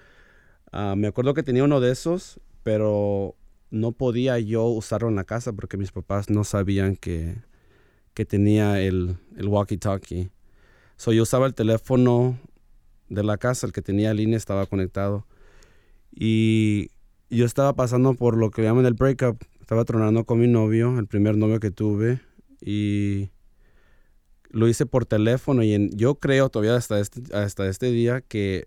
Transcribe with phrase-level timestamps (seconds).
[0.72, 3.36] Ah, me acuerdo que tenía uno de esos, pero
[3.72, 7.36] no podía yo usarlo en la casa porque mis papás no sabían que,
[8.14, 10.30] que tenía el, el walkie-talkie.
[10.98, 12.38] So, yo usaba el teléfono
[13.10, 15.26] de la casa, el que tenía línea estaba conectado.
[16.12, 16.92] Y
[17.32, 19.44] yo estaba pasando por lo que llaman el breakup.
[19.62, 22.22] Estaba tronando con mi novio, el primer novio que tuve.
[22.62, 23.32] Y
[24.50, 25.64] lo hice por teléfono.
[25.64, 28.66] Y yo creo todavía hasta este, hasta este día que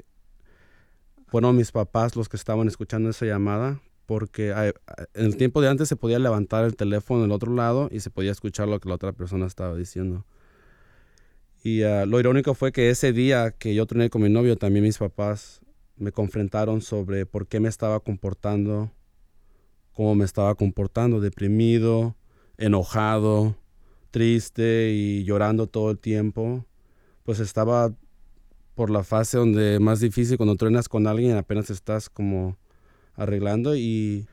[1.26, 3.80] fueron mis papás los que estaban escuchando esa llamada.
[4.06, 8.00] Porque en el tiempo de antes se podía levantar el teléfono del otro lado y
[8.00, 10.24] se podía escuchar lo que la otra persona estaba diciendo.
[11.62, 14.84] Y ah, lo irónico fue que ese día que yo troné con mi novio, también
[14.84, 15.60] mis papás
[15.96, 18.90] me confrontaron sobre por qué me estaba comportando,
[19.92, 22.16] cómo me estaba comportando, deprimido,
[22.56, 23.56] enojado,
[24.10, 26.64] triste y llorando todo el tiempo.
[27.24, 27.92] Pues estaba
[28.74, 32.56] por la fase donde más difícil cuando truenas con alguien apenas estás como
[33.16, 34.26] arreglando y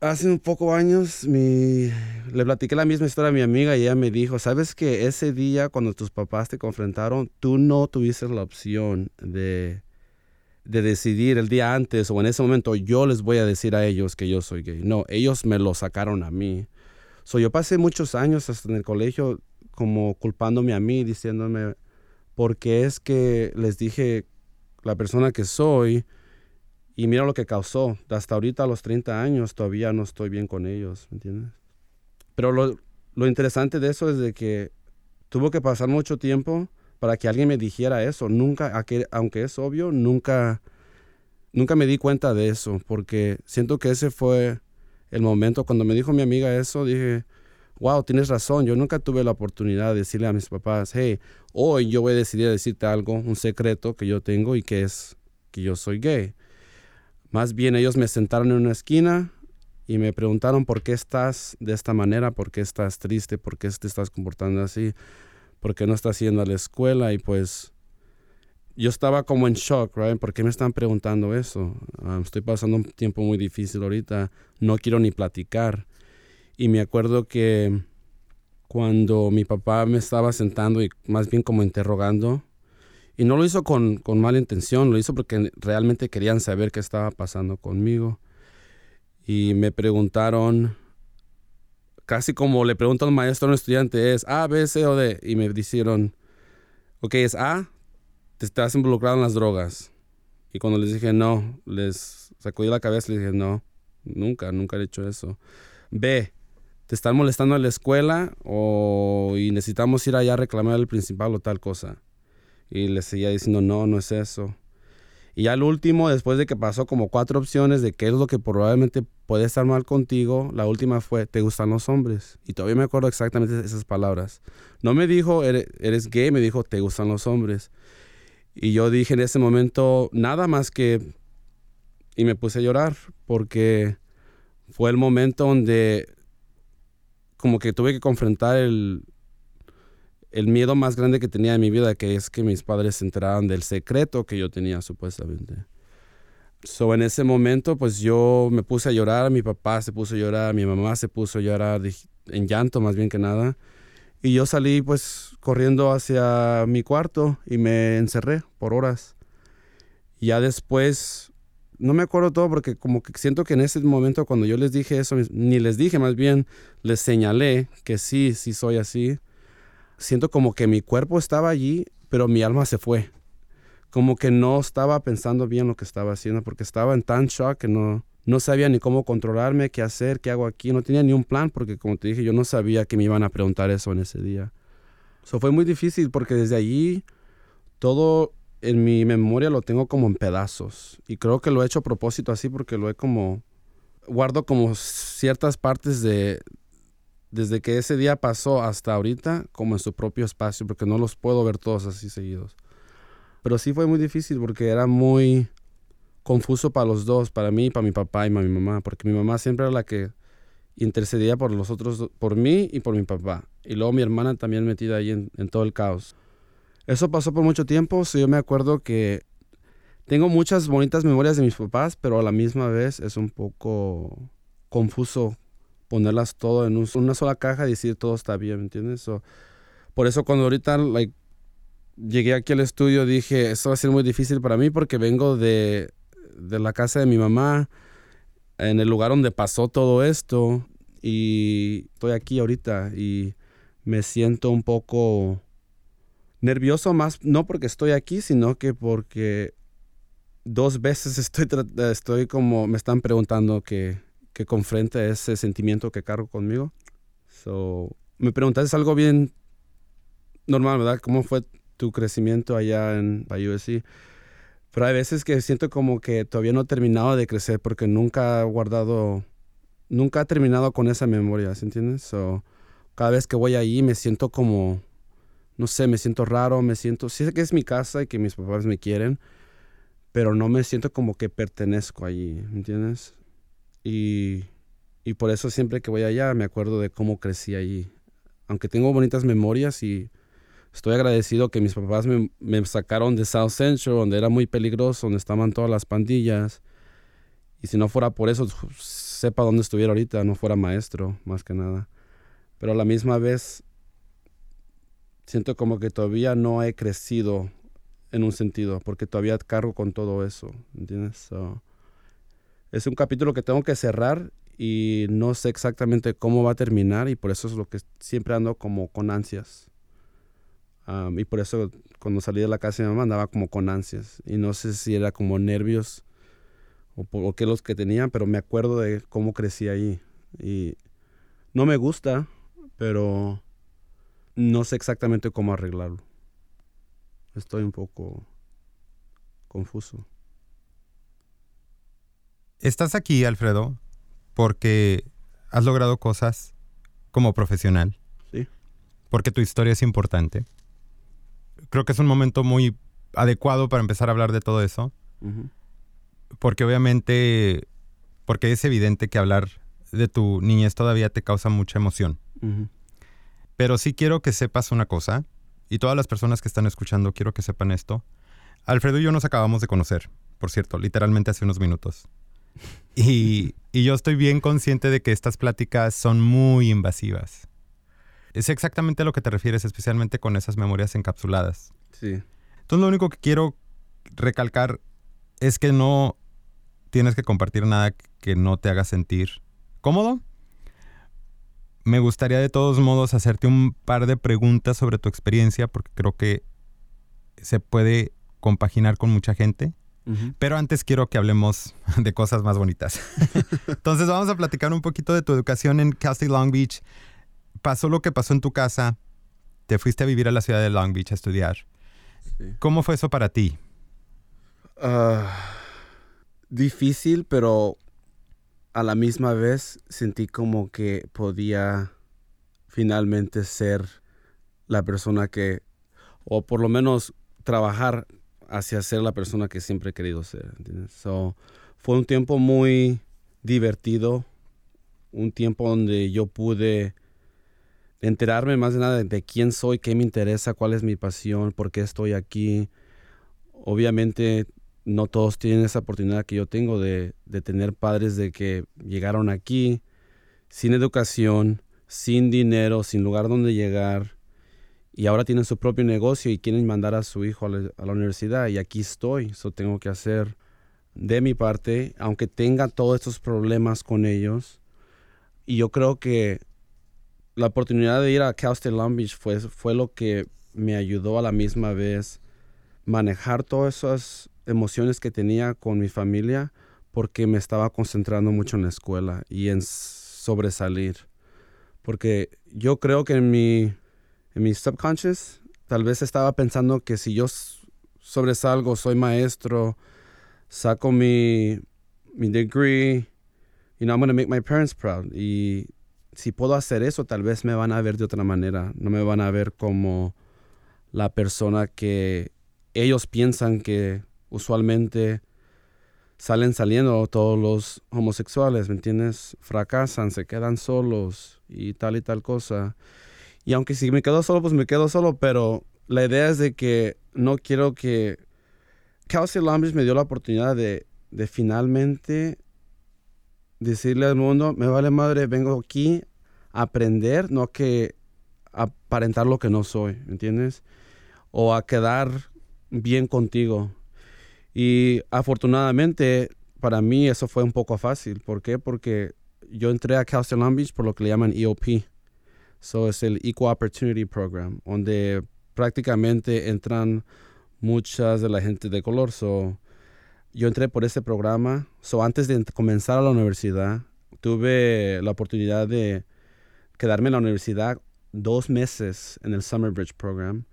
[0.00, 1.90] Hace un poco años mi,
[2.32, 5.32] le platiqué la misma historia a mi amiga y ella me dijo, sabes que ese
[5.32, 9.82] día cuando tus papás te confrontaron, tú no tuviste la opción de,
[10.64, 13.84] de decidir el día antes o en ese momento yo les voy a decir a
[13.86, 14.82] ellos que yo soy gay.
[14.84, 16.68] No, ellos me lo sacaron a mí.
[17.28, 19.38] So, yo pasé muchos años hasta en el colegio
[19.72, 21.74] como culpándome a mí, diciéndome,
[22.34, 24.24] porque es que les dije
[24.82, 26.06] la persona que soy
[26.96, 27.98] y mira lo que causó.
[28.08, 31.50] Hasta ahorita a los 30 años todavía no estoy bien con ellos, ¿me entiendes?
[32.34, 32.78] Pero lo,
[33.14, 34.72] lo interesante de eso es de que
[35.28, 38.30] tuvo que pasar mucho tiempo para que alguien me dijera eso.
[38.30, 38.72] Nunca,
[39.10, 40.62] aunque es obvio, nunca,
[41.52, 44.60] nunca me di cuenta de eso, porque siento que ese fue
[45.10, 47.24] el momento cuando me dijo mi amiga eso, dije,
[47.78, 51.18] wow, tienes razón, yo nunca tuve la oportunidad de decirle a mis papás, hey,
[51.52, 55.16] hoy yo voy a decidir decirte algo, un secreto que yo tengo y que es
[55.50, 56.34] que yo soy gay.
[57.30, 59.32] Más bien ellos me sentaron en una esquina
[59.86, 63.70] y me preguntaron por qué estás de esta manera, por qué estás triste, por qué
[63.70, 64.92] te estás comportando así,
[65.60, 67.72] por qué no estás yendo a la escuela y pues
[68.78, 70.18] yo estaba como en shock, right?
[70.20, 71.74] ¿Por qué me están preguntando eso?
[72.00, 74.30] Ah, estoy pasando un tiempo muy difícil ahorita,
[74.60, 75.86] no quiero ni platicar.
[76.56, 77.82] Y me acuerdo que
[78.68, 82.44] cuando mi papá me estaba sentando y más bien como interrogando,
[83.16, 86.78] y no lo hizo con, con, mala intención, lo hizo porque realmente querían saber qué
[86.78, 88.20] estaba pasando conmigo.
[89.26, 90.76] Y me preguntaron,
[92.06, 95.18] casi como le pregunta un maestro a un estudiante, es A, B, C o D.
[95.20, 96.14] Y me dijeron,
[97.00, 97.68] ok, es A,
[98.38, 99.92] te estás involucrado en las drogas.
[100.52, 103.62] Y cuando les dije no, les sacudí la cabeza y les dije no,
[104.04, 105.38] nunca, nunca he hecho eso.
[105.90, 106.32] B,
[106.86, 111.34] te están molestando en la escuela o y necesitamos ir allá a reclamar al principal
[111.34, 112.02] o tal cosa.
[112.70, 114.54] Y le seguía diciendo, no, no es eso.
[115.34, 118.38] Y al último, después de que pasó como cuatro opciones de qué es lo que
[118.38, 122.38] probablemente puede estar mal contigo, la última fue, ¿te gustan los hombres?
[122.44, 124.42] Y todavía me acuerdo exactamente esas palabras.
[124.82, 127.70] No me dijo, eres, gay, me dijo, ¿te gustan los hombres?
[128.60, 131.00] Y yo dije en ese momento, nada más que...
[132.16, 133.98] Y me puse a llorar porque
[134.68, 136.08] fue el momento donde
[137.36, 139.04] como que tuve que confrontar el,
[140.32, 143.04] el miedo más grande que tenía en mi vida, que es que mis padres se
[143.04, 145.54] enteraran del secreto que yo tenía supuestamente.
[146.64, 150.18] So, en ese momento, pues yo me puse a llorar, mi papá se puso a
[150.18, 151.80] llorar, mi mamá se puso a llorar
[152.26, 153.56] en llanto más bien que nada.
[154.22, 159.16] Y yo salí pues corriendo hacia mi cuarto y me encerré por horas.
[160.20, 161.32] Ya después,
[161.78, 164.72] no me acuerdo todo porque como que siento que en ese momento cuando yo les
[164.72, 166.46] dije eso, ni les dije, más bien
[166.82, 169.20] les señalé que sí, sí soy así
[169.98, 173.10] siento como que mi cuerpo estaba allí, pero mi alma se fue.
[173.90, 177.58] Como que no estaba pensando bien lo que estaba haciendo porque estaba en tan shock
[177.58, 180.70] que no, no sabía ni cómo controlarme, qué hacer, qué hago aquí.
[180.70, 183.22] No tenía ni un plan porque, como te dije, yo no sabía que me iban
[183.22, 184.52] a preguntar eso en ese día.
[185.24, 187.04] Eso fue muy difícil porque desde allí
[187.78, 190.98] todo en mi memoria lo tengo como en pedazos.
[191.08, 193.42] Y creo que lo he hecho a propósito así porque lo he como...
[194.06, 196.40] Guardo como ciertas partes de,
[197.30, 201.16] desde que ese día pasó hasta ahorita como en su propio espacio, porque no los
[201.16, 202.56] puedo ver todos así seguidos.
[203.42, 205.48] Pero sí fue muy difícil porque era muy
[206.28, 209.14] confuso para los dos, para mí, para mi papá y para mi mamá, porque mi
[209.14, 210.10] mamá siempre era la que
[210.76, 213.48] intercedía por los otros, por mí y por mi papá.
[213.64, 216.16] Y luego mi hermana también metida ahí en, todo el caos.
[216.86, 219.22] Eso pasó por mucho tiempo, so yo me acuerdo que
[220.04, 224.28] tengo muchas bonitas memorias de mis papás, pero a la misma vez es un poco
[224.68, 225.34] confuso
[225.88, 229.10] ponerlas todo en una sola caja y decir todo está bien, ¿me entiendes?
[229.94, 230.76] por eso cuando ahorita
[231.96, 235.38] llegué aquí al estudio dije, esto va a ser muy difícil para mí porque vengo
[235.38, 235.88] de,
[236.38, 237.68] de la casa de mi mamá,
[238.58, 240.66] en el lugar donde pasó todo esto
[241.00, 243.34] y estoy aquí ahorita y
[243.84, 245.40] me siento un poco
[246.40, 249.54] nervioso más no porque estoy aquí sino que porque
[250.44, 251.46] dos veces estoy
[251.90, 254.00] estoy como me están preguntando que
[254.32, 256.72] que confrente ese sentimiento que cargo conmigo.
[257.26, 259.32] So me preguntaste algo bien
[260.46, 261.42] normal verdad cómo fue
[261.76, 263.84] tu crecimiento allá en USC
[264.78, 268.42] pero hay veces que siento como que todavía no he terminado de crecer porque nunca
[268.42, 269.24] he guardado,
[269.88, 272.02] nunca he terminado con esa memoria, ¿se entiendes?
[272.02, 272.44] So,
[272.94, 274.80] cada vez que voy ahí me siento como,
[275.56, 278.20] no sé, me siento raro, me siento, sí sé que es mi casa y que
[278.20, 279.18] mis papás me quieren,
[280.12, 283.14] pero no me siento como que pertenezco allí, ¿me entiendes?
[283.82, 284.44] Y,
[285.02, 287.90] y por eso siempre que voy allá me acuerdo de cómo crecí allí.
[288.46, 290.08] Aunque tengo bonitas memorias y
[290.78, 295.18] estoy agradecido que mis papás me, sacaron de South Central, donde era muy peligroso, donde
[295.18, 296.62] estaban todas las pandillas.
[297.60, 298.46] Y si no fuera por eso,
[298.78, 301.88] sepa dónde estuviera ahorita, no fuera maestro, más que nada.
[302.58, 303.64] Pero a la misma vez,
[305.26, 307.50] siento como que todavía no he crecido
[308.12, 311.28] en un sentido, porque todavía cargo con todo eso, ¿entiendes?
[312.70, 317.08] es un capítulo que tengo que cerrar y no sé exactamente cómo va a terminar
[317.08, 319.67] y por eso es lo que siempre ando como con ansias
[321.16, 324.22] y por eso cuando salí de la casa de mi mamá andaba como con ansias.
[324.24, 326.02] Y no sé si era como nervios
[326.96, 330.00] o, o qué los que tenían, pero me acuerdo de cómo crecí ahí.
[330.38, 330.76] Y
[331.52, 332.26] no me gusta,
[332.76, 333.42] pero
[334.34, 335.98] no sé exactamente cómo arreglarlo.
[337.34, 338.26] Estoy un poco
[339.46, 340.06] confuso.
[342.60, 343.76] Estás aquí, Alfredo,
[344.34, 345.04] porque
[345.50, 346.54] has logrado cosas
[347.10, 347.96] como profesional.
[348.32, 348.48] Sí.
[349.10, 350.46] Porque tu historia es importante
[351.70, 352.76] creo que es un momento muy
[353.14, 354.92] adecuado para empezar a hablar de todo eso.
[356.38, 357.66] Porque obviamente,
[358.24, 359.48] porque es evidente que hablar
[359.92, 362.18] de tu niñez todavía te causa mucha emoción.
[363.56, 365.24] Pero sí quiero que sepas una cosa,
[365.68, 368.04] y todas las personas que están escuchando quiero que sepan esto.
[368.64, 372.08] Alfredo y yo nos acabamos de conocer, por cierto, literalmente hace unos minutos.
[372.96, 377.46] Y, y yo estoy bien consciente de que estas pláticas son muy invasivas.
[378.32, 381.72] Es exactamente a lo que te refieres, especialmente con esas memorias encapsuladas.
[381.92, 382.22] Sí.
[382.60, 383.56] Entonces lo único que quiero
[384.14, 384.80] recalcar
[385.40, 386.16] es que no
[386.90, 389.42] tienes que compartir nada que no te haga sentir
[389.80, 390.20] cómodo.
[391.84, 396.12] Me gustaría de todos modos hacerte un par de preguntas sobre tu experiencia porque creo
[396.12, 396.42] que
[397.40, 399.72] se puede compaginar con mucha gente.
[400.38, 402.98] Pero antes quiero que hablemos de cosas más bonitas.
[403.66, 406.80] Entonces vamos a platicar un poquito de tu educación en Castle Long Beach
[407.62, 408.96] pasó lo que pasó en tu casa,
[409.66, 411.58] te fuiste a vivir a la ciudad de Long Beach a estudiar.
[412.58, 413.58] ¿Cómo fue eso para ti?
[414.80, 415.34] Ah,
[416.48, 417.76] difícil, pero
[418.72, 421.92] a la misma vez sentí como que podía
[422.68, 423.88] finalmente ser
[424.68, 425.62] la persona que,
[426.24, 427.12] o por lo menos
[427.42, 428.06] trabajar
[428.48, 430.54] hacia ser la persona que siempre he querido ser.
[431.76, 433.00] fue un tiempo muy
[433.42, 434.24] divertido,
[435.12, 436.94] un tiempo donde yo pude
[438.00, 441.70] enterarme más de nada de quién soy, qué me interesa, cuál es mi pasión, por
[441.70, 442.68] qué estoy aquí.
[443.52, 444.46] Obviamente
[444.84, 447.14] no todos tienen esa oportunidad que yo tengo de,
[447.44, 449.82] tener padres de que llegaron aquí
[450.48, 454.18] sin educación, sin dinero, sin lugar donde llegar
[454.98, 458.48] y ahora tienen su propio negocio y quieren mandar a su hijo a la, universidad
[458.48, 460.36] y aquí estoy, eso tengo que hacer
[460.96, 464.60] de mi parte, aunque tenga todos estos problemas con ellos.
[465.46, 466.40] Y yo creo que
[467.38, 471.20] la oportunidad de ir a Cal State Long Beach fue, fue lo que me ayudó
[471.20, 472.20] a la misma vez
[472.84, 476.52] manejar todas esas emociones que tenía con mi familia
[476.90, 480.96] porque me estaba concentrando mucho en la escuela y en sobresalir.
[481.82, 483.72] Porque yo creo que en mi,
[484.34, 487.26] en mi subconscious tal vez estaba pensando que si yo
[488.00, 489.78] sobresalgo, soy maestro,
[490.48, 491.60] saco mi,
[492.16, 493.06] mi degree,
[493.78, 495.12] you know, I'm going to make my parents proud.
[496.18, 498.72] Si puedo hacer eso, tal vez me van a ver de otra manera.
[498.74, 500.16] No me van a ver como
[500.90, 502.32] la persona que
[502.74, 505.20] ellos piensan que usualmente
[506.16, 509.36] salen saliendo todos los homosexuales, ¿me entiendes?
[509.40, 512.74] Fracasan, se quedan solos y tal y tal cosa.
[513.44, 516.52] Y aunque si me quedo solo, pues me quedo solo, pero la idea es de
[516.54, 518.18] que no quiero que...
[519.06, 522.38] Kelsey Lambridge me dio la oportunidad de, de finalmente
[523.60, 526.02] decirle al mundo, me vale madre, vengo aquí
[526.62, 527.94] aprender, no que
[528.52, 530.62] aparentar lo que no soy, ¿me entiendes?
[531.30, 532.10] O a quedar
[532.70, 533.70] bien contigo.
[534.54, 538.20] Y afortunadamente para mí eso fue un poco fácil.
[538.20, 538.58] ¿Por qué?
[538.58, 539.12] Porque
[539.50, 541.84] yo entré a Cal Long Beach por lo que le llaman EOP.
[542.60, 545.22] So es el Equal Opportunity Program, donde
[545.54, 547.04] prácticamente entran
[547.60, 549.12] muchas de la gente de color.
[549.12, 549.58] So,
[550.32, 551.68] yo entré por ese programa.
[551.80, 553.82] So, antes de comenzar a la universidad,
[554.20, 556.04] tuve la oportunidad de
[556.78, 557.78] quedarme en la universidad
[558.12, 560.44] dos meses en el Summer Bridge Program.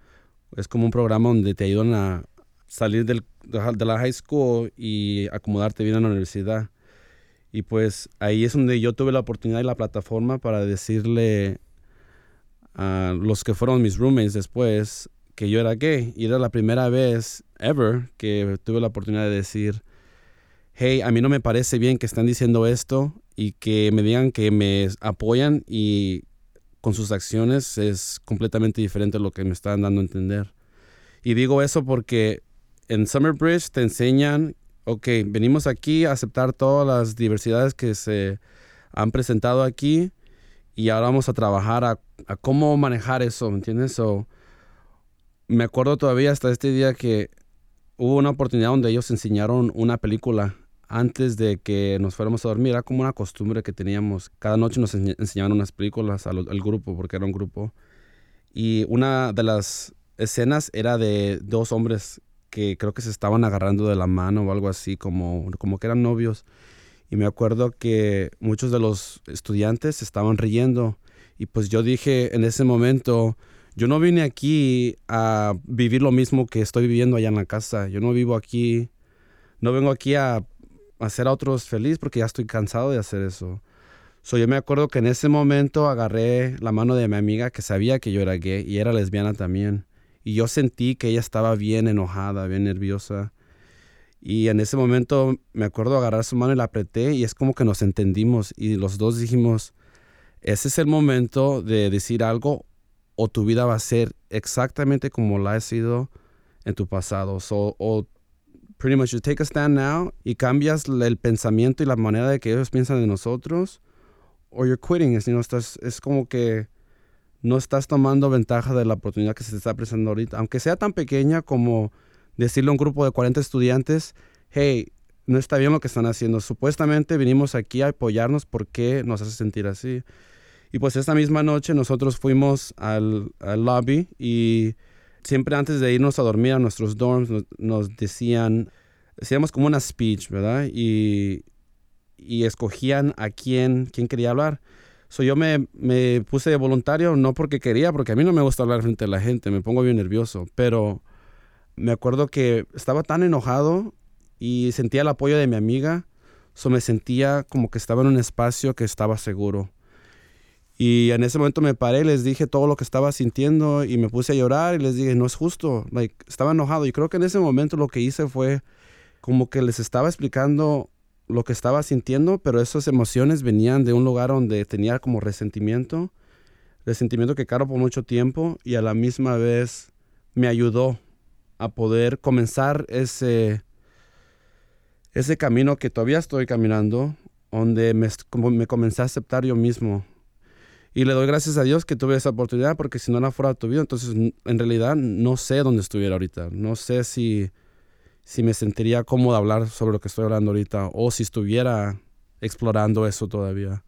[0.58, 2.24] Es como un programa donde te ayudan a
[2.68, 6.70] salir del, de la high school y acomodarte bien en la universidad.
[7.52, 11.60] Y pues ahí es donde yo tuve la oportunidad y la plataforma para decirle
[12.74, 16.14] a los que fueron mis roommates después que yo era gay.
[16.18, 19.84] Y era la primera vez ever que tuve la oportunidad de decir,
[20.74, 24.32] hey, a mí no me parece bien que están diciendo esto y que me digan
[24.32, 26.24] que me apoyan y
[26.82, 30.54] con sus acciones es completamente diferente a lo que me están dando a entender.
[31.24, 32.44] Y digo eso porque
[32.88, 38.40] en Summer Bridge te enseñan, ok, venimos aquí a aceptar todas las diversidades que se
[38.94, 40.12] han presentado aquí
[40.76, 42.00] y ahora vamos a trabajar a,
[42.42, 43.94] cómo manejar eso, ¿me entiendes?
[43.94, 44.28] So,
[45.48, 47.30] me acuerdo todavía hasta este día que
[47.98, 50.56] hubo una oportunidad donde ellos enseñaron una película
[50.88, 52.72] antes de que nos fuéramos a dormir.
[52.72, 54.32] Era como una costumbre que teníamos.
[54.40, 57.74] Cada noche nos enseñaban unas películas al, al, grupo, porque era un grupo.
[58.54, 63.88] Y una de las escenas era de dos hombres que creo que se estaban agarrando
[63.90, 66.46] de la mano o algo así, como, como que eran novios.
[67.10, 70.98] Y me acuerdo que muchos de los estudiantes estaban riendo.
[71.38, 73.38] Y pues yo dije en ese momento,
[73.76, 77.90] yo no vine aquí a vivir lo mismo que estoy viviendo allá en la casa.
[77.90, 78.90] Yo no vivo aquí,
[79.60, 80.46] no vengo aquí a
[81.00, 83.62] hacer a otros feliz porque ya estoy cansado de hacer eso.
[84.22, 87.62] So, yo me acuerdo que en ese momento agarré la mano de mi amiga que
[87.62, 89.86] sabía que yo era gay y era lesbiana también.
[90.24, 93.34] Y yo sentí que ella estaba bien enojada, bien nerviosa.
[94.20, 97.54] Y en ese momento me acuerdo agarrar su mano y la apreté y es como
[97.54, 99.76] que nos entendimos y los dos dijimos,
[100.42, 102.66] ese es el momento de decir algo
[103.16, 106.10] o tu vida va a ser exactamente como la ha sido
[106.66, 107.38] en tu pasado.
[107.52, 108.08] O
[108.78, 112.40] pretty much you take a stand now y cambias el pensamiento y la manera de
[112.40, 113.82] que ellos piensan de nosotros
[114.50, 115.16] o you're quitting.
[115.16, 116.68] Es, estás, es como que
[117.42, 120.76] no estás tomando ventaja de la oportunidad que se te está presentando ahorita, aunque sea
[120.76, 121.92] tan pequeña como
[122.38, 124.16] decirle a un grupo de 40 estudiantes,
[124.50, 124.92] hey,
[125.28, 126.40] no está bien lo que están haciendo.
[126.40, 130.04] Supuestamente vinimos aquí a apoyarnos porque nos hace sentir así.
[130.72, 134.76] Y pues esta misma noche nosotros fuimos al, lobby y
[135.26, 138.72] siempre antes de irnos a dormir a nuestros dorms nos, decían,
[139.18, 140.68] decíamos como una speech, ¿verdad?
[140.72, 141.44] Y,
[142.18, 144.62] y escogían a quién, quién quería hablar.
[145.10, 148.42] So, yo me, me puse de voluntario, no porque quería, porque a mí no me
[148.42, 151.02] gusta hablar frente a la gente, me pongo bien nervioso, pero
[151.76, 153.94] me acuerdo que estaba tan enojado
[154.40, 156.08] y sentía el apoyo de mi amiga,
[156.54, 159.70] so me sentía como que estaba en un espacio que estaba seguro.
[160.78, 164.10] Y en ese momento me paré, les dije todo lo que estaba sintiendo y me
[164.10, 166.86] puse a llorar y les dije, no es justo, like, estaba enojado.
[166.86, 168.62] Y creo que en ese momento lo que hice fue
[169.22, 170.90] como que les estaba explicando
[171.28, 176.12] lo que estaba sintiendo, pero esas emociones venían de un lugar donde tenía como resentimiento,
[176.86, 179.92] resentimiento que caro por mucho tiempo y a la misma vez
[180.34, 181.00] me ayudó
[181.58, 183.64] a poder comenzar ese,
[185.14, 187.16] ese camino que todavía estoy caminando,
[187.50, 188.10] donde me,
[188.52, 190.06] me comencé a aceptar yo mismo.
[190.96, 193.54] Y le doy gracias a Dios que tuve esa oportunidad, porque si no la fuera
[193.54, 196.50] tu vida, entonces en realidad no sé dónde estuviera ahorita.
[196.52, 197.52] No sé si
[198.26, 202.02] si me sentiría cómodo hablar sobre lo que estoy hablando ahorita o si estuviera
[202.42, 203.84] explorando eso todavía.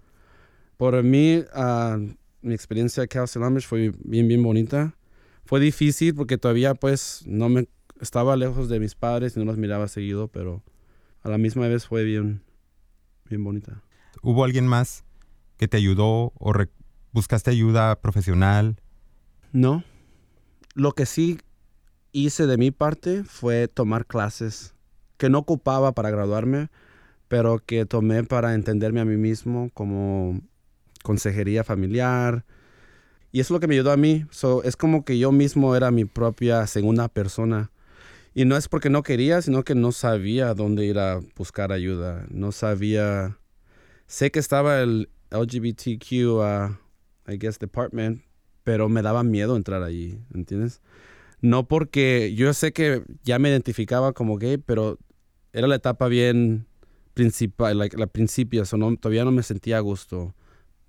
[0.78, 1.98] Por mí, uh,
[2.42, 4.96] mi experiencia aquí en fue bien, bien bonita.
[5.44, 7.68] Fue difícil porque todavía pues no me
[8.00, 10.62] estaba lejos de mis padres y no los miraba seguido, pero
[11.24, 12.44] a la misma vez fue bien,
[13.30, 13.82] bien bonita.
[14.22, 15.04] ¿Hubo alguien más
[15.58, 16.54] que te ayudó o
[17.18, 18.80] buscaste ayuda profesional?
[19.52, 19.84] No.
[20.76, 21.40] Lo que sí
[22.12, 24.76] hice de mi parte fue tomar clases
[25.18, 26.70] que no ocupaba para graduarme,
[27.28, 30.42] pero que tomé para entenderme a mí mismo como
[31.02, 32.46] consejería familiar.
[33.32, 34.28] Y eso es lo que me ayudó a mí.
[34.64, 37.72] es como que yo mismo era mi propia segunda persona.
[38.36, 42.28] Y no es porque no quería, sino que no sabía dónde ir a buscar ayuda.
[42.30, 43.40] No sabía.
[44.06, 46.87] Sé que estaba el LGBTQ, uh,
[47.28, 48.24] I guess, department,
[48.64, 50.82] pero me daba miedo entrar allí, ¿entiendes?
[51.42, 54.98] No porque yo sé que ya me identificaba como gay, pero
[55.54, 56.68] era la etapa bien
[57.14, 58.64] principal, la, la principio,
[59.00, 60.36] todavía no me sentía a gusto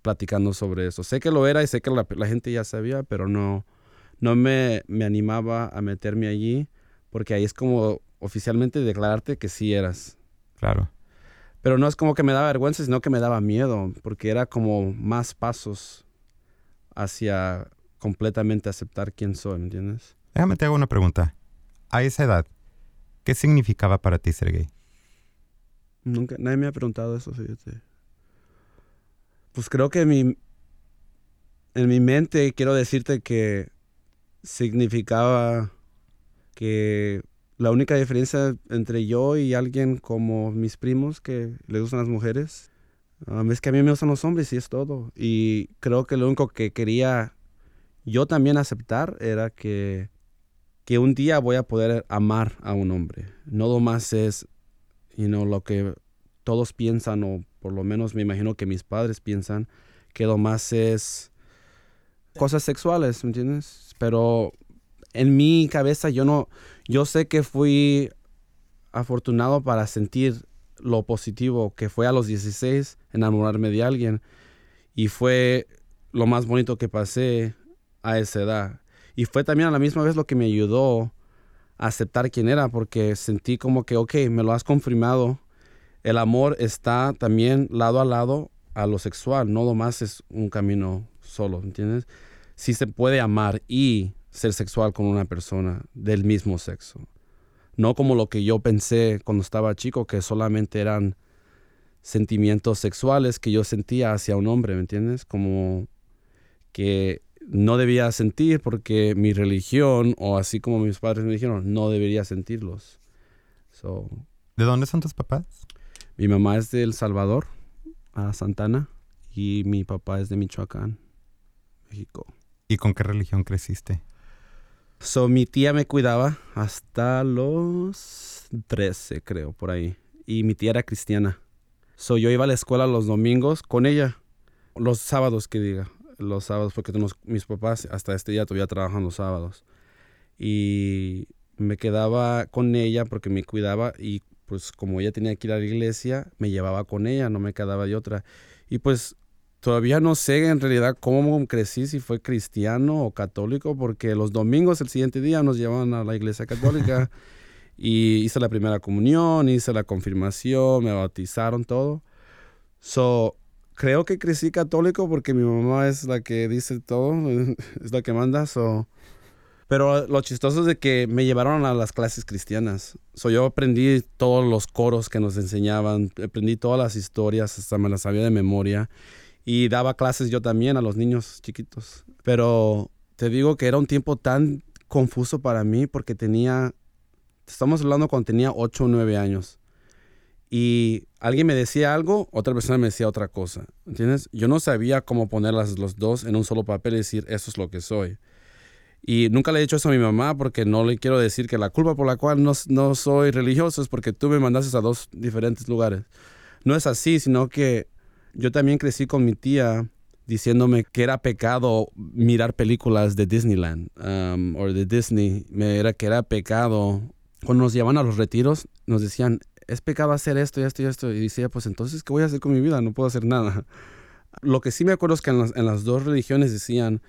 [0.03, 1.03] platicando sobre eso.
[1.05, 3.67] Sé que lo era y sé que la, gente ya sabía, pero no,
[4.21, 6.69] no me, me, animaba a meterme allí
[7.11, 10.19] porque ahí es como oficialmente declararte que sí eras.
[10.59, 10.91] Claro.
[11.63, 14.47] Pero no es como que me daba vergüenza, sino que me daba miedo, porque era
[14.47, 16.07] como más pasos
[16.99, 20.17] hacia completamente aceptar quién soy, ¿me entiendes?
[20.35, 21.35] Déjame te hago una pregunta.
[21.91, 22.47] A esa edad,
[23.25, 24.69] ¿qué significaba para ti ser gay?
[26.05, 27.81] Nunca, nadie me ha preguntado eso, fíjate.
[29.53, 30.37] Pues creo que mi,
[31.75, 33.71] en mi mente quiero decirte que
[34.43, 35.71] significaba
[36.55, 37.23] que
[37.59, 42.71] la única diferencia entre yo y alguien como mis primos que le gustan las mujeres
[43.27, 45.13] um, es que a mí me gustan los hombres y es todo.
[45.15, 47.35] Y creo que lo único que quería
[48.05, 50.11] yo también aceptar era que,
[50.85, 53.27] que un día voy a poder amar a un hombre.
[53.45, 54.47] No más es
[55.19, 55.95] you know, lo que
[56.45, 59.69] todos piensan, o por lo menos me imagino que mis padres piensan,
[60.15, 61.33] que lo más es
[62.39, 63.95] cosas sexuales, ¿me entiendes?
[63.99, 64.53] Pero
[65.13, 66.49] en mi cabeza yo no,
[66.87, 68.11] yo sé que fui
[68.93, 70.47] afortunado para sentir
[70.81, 74.23] lo positivo que fue a los 16 enamorarme de alguien
[74.95, 75.67] y fue
[76.13, 77.55] lo más bonito que pasé
[78.03, 78.81] a esa edad.
[79.15, 81.13] Y fue también a la misma vez lo que me ayudó
[81.77, 85.39] a aceptar quién era porque sentí como que, ok, me lo has confirmado
[86.03, 91.09] el amor está también lado a lado a lo sexual, no más es un camino
[91.21, 92.07] solo, ¿entiendes?
[92.55, 97.01] Sí se puede amar y ser sexual con una persona del mismo sexo.
[97.79, 101.15] No como lo que yo pensé cuando estaba chico, que solamente eran
[102.03, 105.25] sentimientos sexuales que yo sentía hacia un hombre, ¿me entiendes?
[105.25, 105.87] Como
[106.73, 111.89] que no debía sentir porque mi religión, o así como mis padres me dijeron, no
[111.89, 112.99] debería sentirlos.
[114.57, 115.45] ¿De dónde son tus papás?
[116.17, 117.47] Mi mamá es de El Salvador,
[118.13, 118.89] a Santana,
[119.33, 120.99] y mi papá es de Michoacán,
[121.91, 122.27] México.
[122.67, 124.03] ¿Y con qué religión creciste?
[125.01, 129.97] So, mi tía me cuidaba hasta los 13, creo, por ahí.
[130.27, 131.41] Y mi tía era cristiana.
[131.95, 134.19] So, yo iba a la escuela los domingos con ella.
[134.75, 135.91] Los sábados, que diga.
[136.19, 139.65] Los sábados, porque tenemos, mis papás hasta este día todavía trabajan los sábados.
[140.37, 145.53] Y me quedaba con ella porque me cuidaba y pues como ella tenía que ir
[145.53, 148.25] a la iglesia, me llevaba con ella, no me quedaba de otra.
[148.69, 149.17] Y pues
[149.61, 154.81] todavía no sé en realidad cómo crecí, si fue cristiano o católico, porque los domingos
[154.81, 157.11] el siguiente día nos llevaban a la iglesia católica
[157.77, 162.03] y hice la primera comunión, hice la confirmación, me bautizaron, todo.
[162.81, 163.37] So,
[163.75, 167.15] creo que crecí católico porque mi mamá es la que dice todo,
[167.85, 168.89] es la que manda, so
[169.69, 172.99] pero lo chistoso es de que me llevaron a las clases cristianas.
[173.13, 177.91] So, yo aprendí todos los coros que nos enseñaban, aprendí todas las historias, hasta me
[177.91, 178.89] las sabía de memoria.
[179.51, 182.05] Y daba clases yo también a los niños chiquitos.
[182.23, 186.75] Pero te digo que era un tiempo tan confuso para mí porque tenía,
[187.47, 189.59] estamos hablando cuando tenía 8 o 9 años.
[190.51, 193.65] Y alguien me decía algo, otra persona me decía otra cosa.
[193.87, 194.29] ¿Entiendes?
[194.33, 197.57] Yo no sabía cómo poner los dos en un solo papel y decir, eso es
[197.57, 198.19] lo que soy.
[199.01, 201.57] Y nunca le he dicho eso a mi mamá porque no le quiero decir que
[201.57, 204.83] la culpa por la cual no, no soy religioso es porque tú me mandaste a
[204.83, 206.03] dos diferentes lugares.
[206.65, 207.89] No es así, sino que
[208.39, 209.91] yo también crecí con mi tía
[210.27, 215.45] diciéndome que era pecado mirar películas de Disneyland um, o de Disney.
[215.51, 217.03] Me era que era pecado.
[217.45, 220.87] Cuando nos llevaban a los retiros, nos decían, es pecado hacer esto y esto y
[220.87, 221.13] esto.
[221.13, 222.81] Y decía, pues entonces, ¿qué voy a hacer con mi vida?
[222.81, 223.65] No puedo hacer nada.
[224.43, 227.03] Lo que sí me acuerdo es que en las dos religiones decían,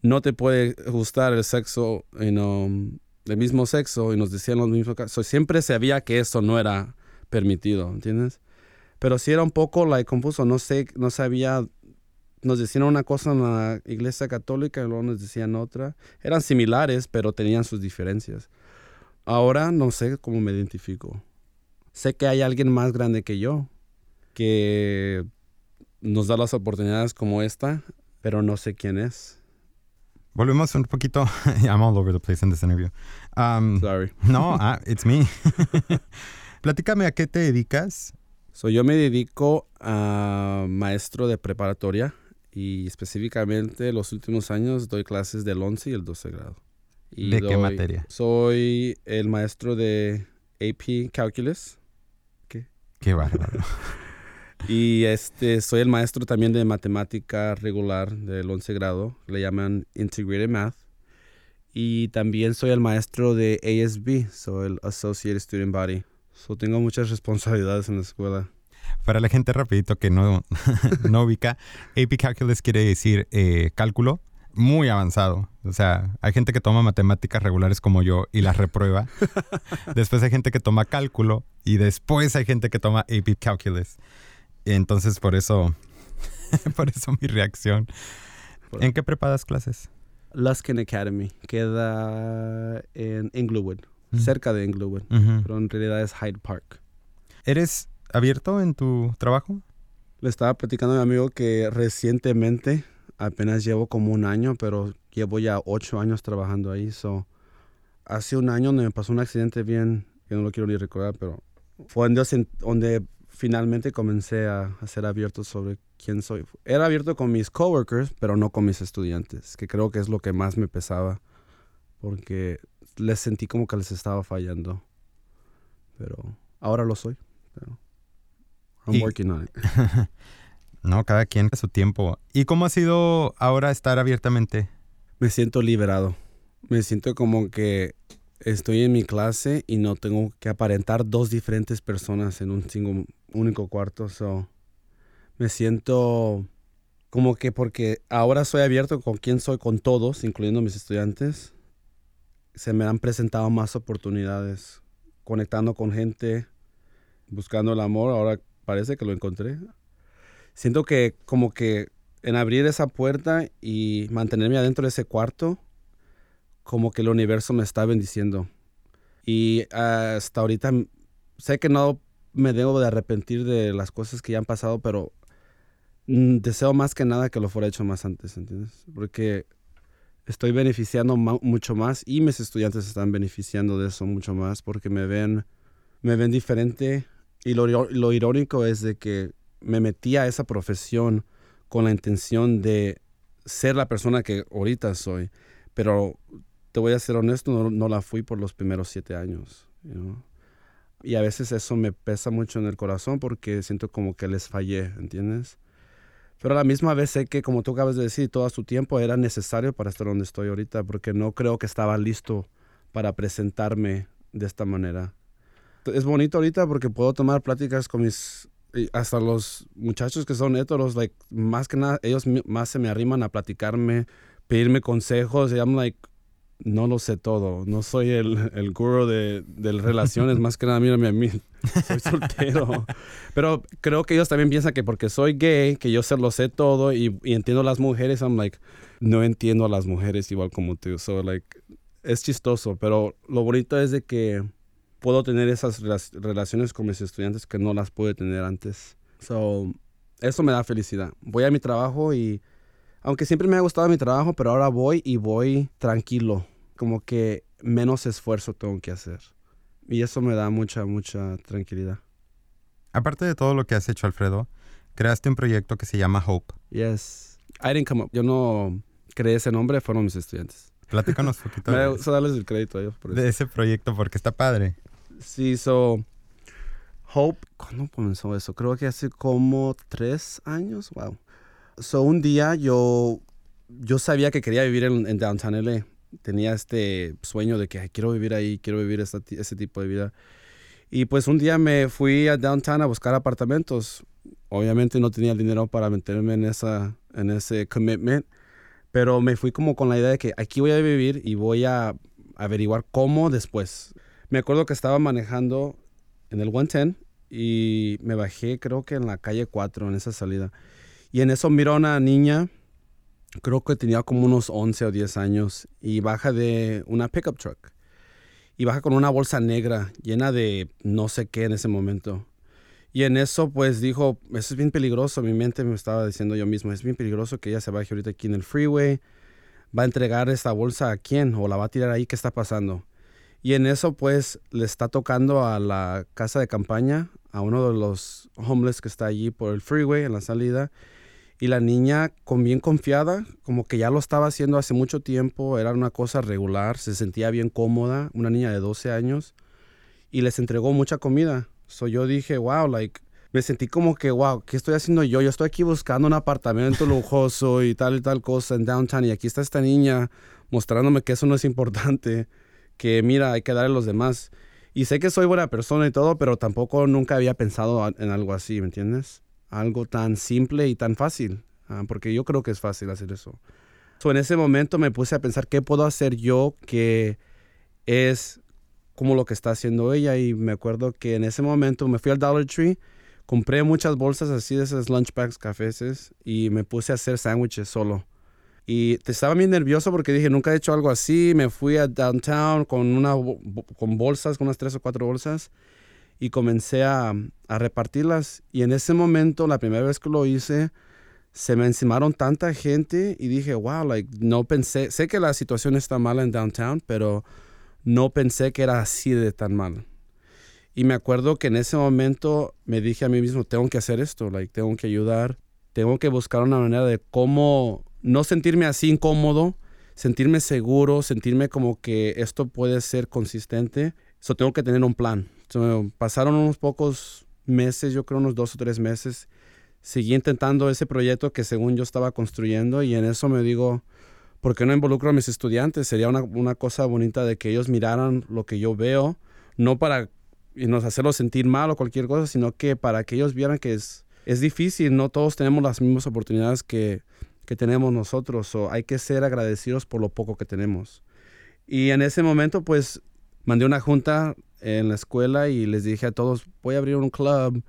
[0.00, 2.70] no te puede gustar el sexo you know,
[3.26, 5.26] del mismo sexo y nos decían los mismos casos.
[5.26, 6.94] siempre sabía que eso no era
[7.28, 8.40] permitido, ¿entiendes?
[8.98, 11.66] Pero sí era un poco like, confuso, no sé, no sabía,
[12.42, 15.96] nos decían una cosa en la iglesia católica y luego nos decían otra.
[16.22, 18.48] Eran similares, pero tenían sus diferencias.
[19.24, 21.22] Ahora no sé cómo me identifico.
[21.92, 23.68] Sé que hay alguien más grande que yo
[24.34, 25.24] que
[26.00, 27.82] nos da las oportunidades como esta,
[28.20, 29.38] pero no sé quién es.
[30.34, 31.24] Volvemos un poquito.
[31.62, 32.88] I'm all over the place in this interview.
[33.36, 34.12] Um, Sorry.
[34.24, 35.26] No, uh, it's me.
[36.60, 38.12] Platícame a qué te dedicas.
[38.54, 42.14] So, yo me dedico a maestro de preparatoria
[42.52, 46.56] y específicamente los últimos años doy clases del 11 y el 12 grado.
[47.10, 48.06] Y ¿De qué doy- materia?
[48.08, 50.26] Soy el maestro de
[50.60, 51.78] AP Calculus
[53.00, 53.58] Qué bárbaro.
[54.68, 60.48] y este soy el maestro también de matemática regular del 11 grado, le llaman Integrated
[60.48, 60.76] Math.
[61.74, 66.04] Y también soy el maestro de ASB, soy el Associate Student Body.
[66.46, 68.50] So tengo muchas responsabilidades en la escuela.
[69.06, 70.42] Para la gente rapidito que no,
[71.10, 71.56] no ubica,
[71.96, 74.20] AP Calculus quiere decir eh, cálculo
[74.52, 75.48] muy avanzado.
[75.64, 79.08] O sea, hay gente que toma matemáticas regulares como yo y las reprueba.
[79.94, 83.96] después hay gente que toma cálculo y después hay gente que toma AP Calculus.
[84.66, 85.74] Entonces, por eso,
[86.76, 87.88] por eso mi reacción.
[88.80, 89.88] ¿En qué preparas clases?
[90.34, 93.78] Luskin Academy queda en Inglewood,
[94.14, 94.18] Mm.
[94.18, 95.42] cerca de Inglewood, Ujú.
[95.42, 96.80] pero en realidad es Hyde Park.
[97.44, 99.60] ¿Eres abierto en tu trabajo?
[100.20, 102.84] Le estaba platicando a mi amigo que recientemente,
[103.18, 106.90] apenas llevo como un año, pero llevo ya ocho años trabajando ahí.
[106.90, 107.26] So,
[108.04, 111.42] hace un año me pasó un accidente bien, que no lo quiero ni recordar, pero
[111.88, 116.44] fue donde, donde finalmente comencé a, a ser abierto sobre quién soy.
[116.64, 120.18] Era abierto con mis coworkers, pero no con mis estudiantes, que creo que es lo
[120.20, 121.20] que más me pesaba,
[122.00, 122.58] porque
[122.96, 124.82] les sentí como que les estaba fallando.
[125.98, 127.16] Pero ahora lo soy.
[127.54, 127.78] Pero
[128.86, 129.50] I'm Y- working on it.
[130.82, 132.18] No, cada quien a su tiempo.
[132.34, 134.68] ¿Y cómo ha sido ahora estar abiertamente?
[135.18, 136.14] Me siento liberado.
[136.68, 137.94] Me siento como que
[138.40, 143.06] estoy en mi clase y no tengo que aparentar dos diferentes personas en un single-
[143.32, 144.10] único cuarto.
[144.10, 144.46] So,
[145.38, 146.44] me siento
[147.08, 151.53] como que porque ahora soy abierto con quien soy, con todos, incluyendo mis estudiantes,
[152.54, 154.82] se me han presentado más oportunidades,
[155.24, 156.46] conectando con gente,
[157.28, 158.12] buscando el amor.
[158.12, 159.58] Ahora parece que lo encontré.
[160.54, 161.88] Siento que como que
[162.22, 165.58] en abrir esa puerta y mantenerme adentro de ese cuarto,
[166.62, 168.48] como que el universo me está bendiciendo.
[169.26, 170.70] Y hasta ahorita
[171.38, 172.00] sé que no
[172.32, 175.12] me debo de arrepentir de las cosas que ya han pasado, pero
[176.06, 178.84] mm, deseo más que nada que lo fuera hecho más antes, ¿entiendes?
[178.94, 179.46] Porque
[180.26, 185.06] estoy beneficiando mucho más y mis estudiantes están beneficiando de eso mucho más porque me
[185.06, 185.44] ven,
[186.02, 187.06] me ven diferente.
[187.44, 191.24] Y lo, irónico es de que me metí a esa profesión
[191.68, 193.00] con la intención de
[193.44, 195.30] ser la persona que ahorita soy.
[195.74, 196.18] Pero
[196.72, 199.66] te voy a ser honesto, no, la fui por los primeros siete años.
[201.02, 204.48] Y a veces eso me pesa mucho en el corazón porque siento como que les
[204.48, 205.58] fallé, ¿entiendes?
[206.44, 209.00] Pero a la misma vez sé que, como tú acabas de decir, todo su tiempo
[209.00, 212.46] era necesario para estar donde estoy ahorita porque no creo que estaba listo
[212.92, 215.14] para presentarme de esta manera.
[215.86, 218.46] Es bonito ahorita porque puedo tomar pláticas con mis
[218.92, 223.22] hasta los muchachos que son heteros, like, más que nada, ellos más se me arriman
[223.22, 224.06] a platicarme,
[224.46, 225.96] pedirme consejos, y I'm like,
[226.58, 230.80] no lo sé todo, no soy el, el gurú de, de relaciones, más que nada,
[230.80, 231.28] mírame a mí,
[231.86, 232.86] soy soltero.
[233.34, 236.48] Pero creo que ellos también piensan que porque soy gay, que yo se lo sé
[236.48, 238.58] todo y, y entiendo a las mujeres, I'm like,
[239.00, 241.46] no entiendo a las mujeres igual como tú, so like,
[242.02, 244.42] es chistoso, pero lo bonito es de que
[245.00, 248.96] puedo tener esas rela- relaciones con mis estudiantes que no las pude tener antes.
[249.18, 249.72] So,
[250.20, 251.12] eso me da felicidad.
[251.20, 252.40] Voy a mi trabajo y,
[253.04, 257.44] aunque siempre me ha gustado mi trabajo, pero ahora voy y voy tranquilo, como que
[257.62, 259.20] menos esfuerzo tengo que hacer.
[259.86, 261.98] Y eso me da mucha, mucha tranquilidad.
[262.92, 264.48] Aparte de todo lo que has hecho, Alfredo,
[264.94, 266.54] creaste un proyecto que se llama Hope.
[266.70, 267.38] Yes.
[267.62, 268.10] I didn't come up.
[268.12, 268.82] Yo no
[269.14, 270.72] creé ese nombre, fueron mis estudiantes.
[270.88, 273.20] Platícanos un poquito Me gusta darles el crédito a ellos por eso.
[273.20, 274.76] de ese proyecto porque está padre.
[275.20, 276.02] Sí, so
[277.12, 278.54] Hope, ¿cuándo comenzó eso?
[278.54, 281.18] Creo que hace como tres años, wow.
[281.78, 283.20] So un día yo,
[283.68, 285.86] yo sabía que quería vivir en, en Downtown LA.
[286.22, 289.88] Tenía este sueño de que "Ay, quiero vivir ahí, quiero vivir esta ese tipo de
[289.88, 290.12] vida.
[290.90, 294.04] Y pues un día me fui a Downtown a buscar apartamentos.
[294.48, 298.24] Obviamente no tenía el dinero para meterme en, esa, en ese commitment,
[298.92, 301.64] pero me fui como con la idea de que aquí voy a vivir y voy
[301.64, 301.96] a
[302.36, 303.94] averiguar cómo después.
[304.28, 305.76] Me acuerdo que estaba manejando
[306.30, 306.94] en el 110
[307.30, 310.52] y me bajé creo que en la calle 4 en esa salida.
[311.14, 312.48] Y en eso miro a una niña,
[313.40, 317.70] creo que tenía como unos 11 o 10 años, y baja de una pickup truck.
[318.56, 322.26] Y baja con una bolsa negra llena de no sé qué en ese momento.
[322.92, 325.22] Y en eso pues dijo, eso es bien peligroso.
[325.22, 328.10] Mi mente me estaba diciendo yo mismo, es bien peligroso que ella se baje ahorita
[328.10, 328.98] aquí en el freeway.
[329.78, 331.36] ¿Va a entregar esta bolsa a quién?
[331.36, 332.06] ¿O la va a tirar ahí?
[332.06, 332.82] ¿Qué está pasando?
[333.40, 337.78] Y en eso, pues, le está tocando a la casa de campaña, a uno de
[337.78, 340.72] los homeless que está allí por el freeway en la salida.
[341.40, 345.58] Y la niña, con bien confiada, como que ya lo estaba haciendo hace mucho tiempo,
[345.58, 349.34] era una cosa regular, se sentía bien cómoda, una niña de 12 años,
[350.10, 351.48] y les entregó mucha comida.
[351.66, 353.00] So yo dije, wow, like,
[353.32, 355.20] me sentí como que, wow, ¿qué estoy haciendo yo?
[355.20, 359.10] Yo estoy aquí buscando un apartamento lujoso y tal y tal cosa en downtown, y
[359.10, 360.12] aquí está esta niña
[360.50, 362.28] mostrándome que eso no es importante,
[362.76, 364.30] que mira, hay que darle a los demás.
[364.72, 368.34] Y sé que soy buena persona y todo, pero tampoco nunca había pensado en algo
[368.34, 369.23] así, ¿me entiendes?
[369.54, 373.38] Algo tan simple y tan fácil, ah, porque yo creo que es fácil hacer eso.
[373.98, 377.18] So, en ese momento me puse a pensar qué puedo hacer yo que
[377.86, 378.40] es
[378.94, 382.12] como lo que está haciendo ella y me acuerdo que en ese momento me fui
[382.12, 382.78] al Dollar Tree,
[383.26, 387.68] compré muchas bolsas así de esas lunch bags cafés y me puse a hacer sándwiches
[387.68, 388.04] solo.
[388.66, 391.32] Y estaba bien nervioso porque dije, nunca he hecho algo así.
[391.34, 393.14] Me fui a downtown con, una,
[393.76, 395.50] con bolsas, con unas tres o cuatro bolsas,
[396.18, 397.12] y comencé a,
[397.48, 398.42] a repartirlas.
[398.52, 400.70] Y en ese momento, la primera vez que lo hice,
[401.32, 405.74] se me encimaron tanta gente y dije, wow, like, no pensé, sé que la situación
[405.74, 407.24] está mala en downtown, pero
[407.82, 409.84] no pensé que era así de tan mal.
[410.76, 414.00] Y me acuerdo que en ese momento me dije a mí mismo, tengo que hacer
[414.00, 415.38] esto, like, tengo que ayudar,
[415.72, 419.56] tengo que buscar una manera de cómo no sentirme así incómodo,
[419.94, 423.94] sentirme seguro, sentirme como que esto puede ser consistente.
[424.20, 425.28] Eso tengo que tener un plan.
[425.98, 429.28] Pasaron unos pocos meses, yo creo unos dos o tres meses.
[429.82, 433.82] Seguí intentando ese proyecto que según yo estaba construyendo y en eso me digo,
[434.40, 435.88] ¿por qué no involucro a mis estudiantes?
[435.88, 439.16] Sería una, una cosa bonita de que ellos miraran lo que yo veo,
[439.56, 440.08] no para
[440.54, 443.74] y nos hacerlos sentir mal o cualquier cosa, sino que para que ellos vieran que
[443.74, 447.02] es, es difícil, no todos tenemos las mismas oportunidades que,
[447.44, 448.54] que tenemos nosotros.
[448.54, 451.02] O hay que ser agradecidos por lo poco que tenemos.
[451.66, 453.02] Y en ese momento, pues,
[453.44, 457.10] mandé una junta en la escuela y les dije a todos, voy a abrir un
[457.10, 457.62] club.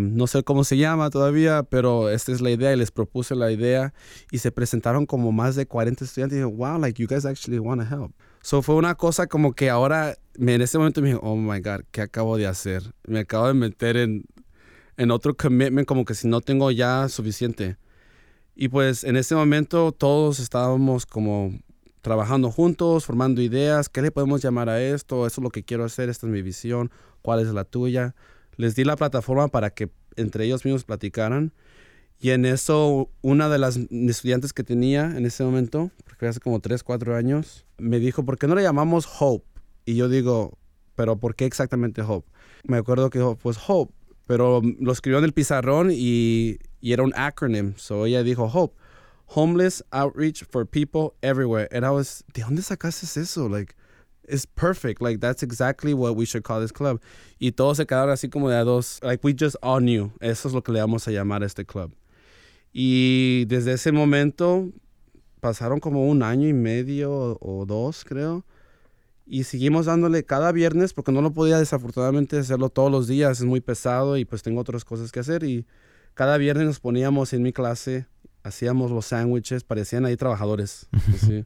[0.00, 3.52] no sé cómo se llama todavía, pero esta es la idea y les propuse la
[3.52, 3.92] idea
[4.30, 7.58] y se presentaron como más de 40 estudiantes y dije, wow, like you guys actually
[7.58, 8.12] want to help.
[8.42, 11.80] So fue una cosa como que ahora, en ese momento me dije, oh my God,
[11.90, 12.94] ¿qué acabo de hacer?
[13.06, 14.24] Me acabo de meter en,
[14.96, 17.76] en otro commitment como que si no tengo ya suficiente.
[18.54, 21.52] Y pues en ese momento todos estábamos como
[22.06, 25.26] trabajando juntos, formando ideas, ¿qué le podemos llamar a esto?
[25.26, 28.14] Eso es lo que quiero hacer, esta es mi visión, ¿cuál es la tuya?
[28.54, 31.52] Les di la plataforma para que entre ellos mismos platicaran.
[32.20, 36.60] Y en eso, una de las estudiantes que tenía en ese momento, porque hace como
[36.60, 39.44] 3, 4 años, me dijo, ¿por qué no le llamamos Hope?
[39.84, 40.56] Y yo digo,
[40.94, 42.30] ¿pero por qué exactamente Hope?
[42.62, 43.92] Me acuerdo que dijo, pues Hope,
[44.28, 47.74] pero lo escribió en el pizarrón y y era un acronym.
[47.76, 48.76] So ella dijo HOPE,
[49.28, 51.68] Homeless Outreach for People Everywhere.
[51.72, 53.48] And I was, ¿de dónde sacaste eso?
[53.48, 53.74] Like,
[54.28, 55.00] it's perfect.
[55.00, 57.00] Like, that's exactly what we should call this club.
[57.38, 59.00] Y todos se quedaron así como de a dos.
[59.02, 60.12] Like, we just all knew.
[60.20, 61.92] Eso es lo que le vamos a llamar a este club.
[62.72, 64.70] Y desde ese momento
[65.40, 68.44] pasaron como un año y medio o dos, creo.
[69.24, 73.40] Y seguimos dándole cada viernes porque no lo podía desafortunadamente hacerlo todos los días.
[73.40, 75.42] Es muy pesado y pues tengo otras cosas que hacer.
[75.42, 75.66] Y
[76.14, 78.06] cada viernes nos poníamos en mi clase,
[78.46, 80.88] hacíamos los sándwiches, parecían ahí trabajadores.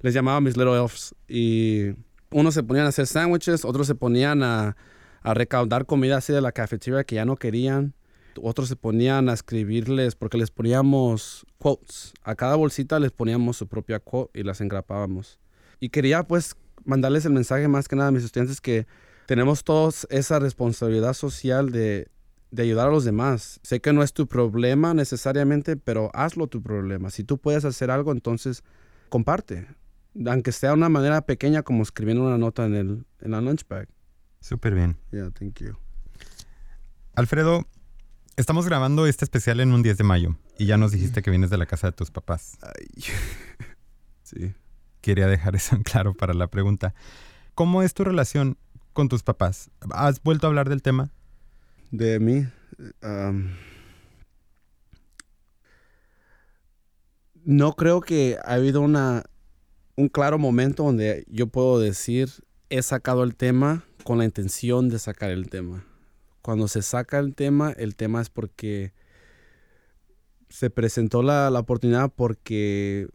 [0.00, 1.14] Les llamaba mis little elves.
[1.28, 1.92] Y
[2.30, 4.76] unos se ponían a hacer sándwiches, otros se ponían a,
[5.22, 7.94] a recaudar comida así de la cafetería que ya no querían.
[8.40, 12.14] Otros se ponían a escribirles porque les poníamos quotes.
[12.22, 15.38] A cada bolsita les poníamos su propia quote y las engrapábamos.
[15.80, 18.86] Y quería pues mandarles el mensaje más que nada a mis estudiantes que
[19.26, 22.08] tenemos todos esa responsabilidad social de
[22.52, 23.58] de ayudar a los demás.
[23.62, 27.10] Sé que no es tu problema necesariamente, pero hazlo tu problema.
[27.10, 28.62] Si tú puedes hacer algo, entonces
[29.08, 29.66] comparte.
[30.26, 33.88] Aunque sea una manera pequeña como escribiendo una nota en, el, en la lunch bag.
[34.40, 34.98] Súper bien.
[35.10, 35.78] Yeah, thank you.
[37.14, 37.66] Alfredo,
[38.36, 41.48] estamos grabando este especial en un 10 de mayo y ya nos dijiste que vienes
[41.48, 42.58] de la casa de tus papás.
[44.24, 44.52] sí.
[45.00, 46.94] Quería dejar eso en claro para la pregunta.
[47.54, 48.58] ¿Cómo es tu relación
[48.92, 49.70] con tus papás?
[49.90, 51.10] ¿Has vuelto a hablar del tema?
[51.92, 52.46] De mí.
[57.44, 59.24] no creo que ha habido una,
[59.96, 62.30] un claro momento donde yo puedo decir
[62.70, 65.84] he sacado el tema con la intención de sacar el tema.
[66.40, 68.92] Cuando se saca el tema, el tema es porque
[70.48, 73.08] se presentó la, la oportunidad porque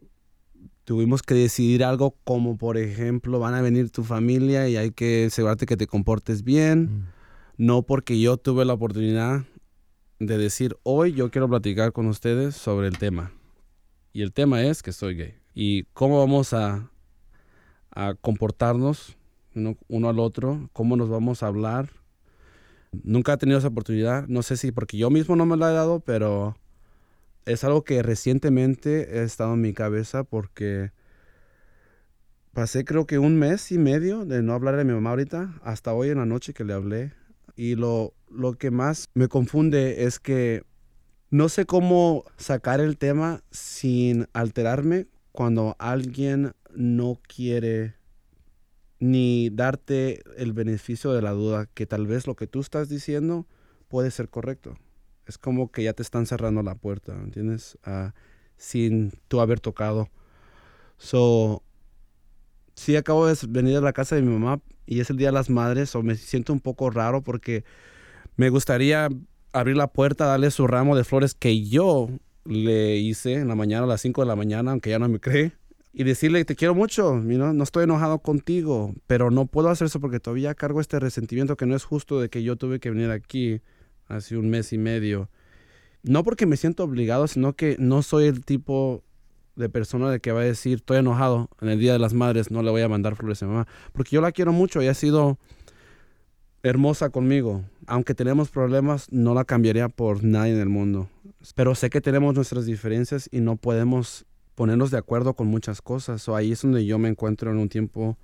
[0.84, 5.26] tuvimos que decidir algo como por ejemplo van a venir tu familia y hay que
[5.26, 6.82] asegurarte que te comportes bien.
[6.84, 7.17] Mm
[7.58, 9.44] no porque yo tuve la oportunidad
[10.20, 13.32] de decir, hoy yo quiero platicar con ustedes sobre el tema.
[14.12, 15.34] Y el tema es que soy gay.
[15.54, 16.90] Y cómo vamos a,
[18.20, 19.16] comportarnos
[19.54, 21.90] uno, al otro, cómo nos vamos a hablar.
[23.02, 24.28] Nunca he tenido esa oportunidad.
[24.28, 26.56] No sé si porque yo mismo no me la he dado, pero
[27.44, 30.92] es algo que recientemente he estado en mi cabeza porque
[32.52, 35.92] pasé creo que un mes y medio de no hablar de mi mamá ahorita, hasta
[35.92, 37.12] hoy en la noche que le hablé.
[37.58, 40.62] Y lo, lo que más me confunde es que
[41.28, 47.96] no sé cómo sacar el tema sin alterarme cuando alguien no quiere
[49.00, 53.44] ni darte el beneficio de la duda que tal vez lo que tú estás diciendo
[53.88, 54.78] puede ser correcto.
[55.26, 57.76] Es como que ya te están cerrando la puerta, ¿entiendes?
[57.82, 58.14] Ah,
[58.56, 60.10] sin tú haber tocado.
[60.96, 61.64] So,
[62.78, 65.32] sí acabo de venir a la casa de mi mamá y es el Día de
[65.32, 67.64] las Madres, o me siento un poco raro porque
[68.36, 69.08] me gustaría
[69.52, 72.08] abrir la puerta, darle su ramo de flores que yo
[72.44, 75.20] le hice en la mañana a las 5 de la mañana, aunque ya no me
[75.20, 75.52] cree
[75.92, 80.20] y decirle, te quiero mucho, no estoy enojado contigo, pero no puedo hacer eso porque
[80.20, 83.60] todavía cargo este resentimiento que no es justo de que yo tuve que venir aquí
[84.06, 85.28] hace un mes y medio.
[86.04, 89.02] No porque me siento obligado, sino que no soy el tipo
[89.58, 92.50] de persona de que va a decir, estoy enojado en el Día de las Madres,
[92.50, 94.86] no le voy a mandar flores a mi mamá, porque yo la quiero mucho y
[94.86, 95.38] ha sido
[96.62, 97.64] hermosa conmigo.
[97.86, 101.08] Aunque tenemos problemas, no la cambiaría por nadie en el mundo.
[101.54, 106.28] Pero sé que tenemos nuestras diferencias y no podemos ponernos de acuerdo con muchas cosas.
[106.28, 108.18] O ahí es donde yo me encuentro en un tiempo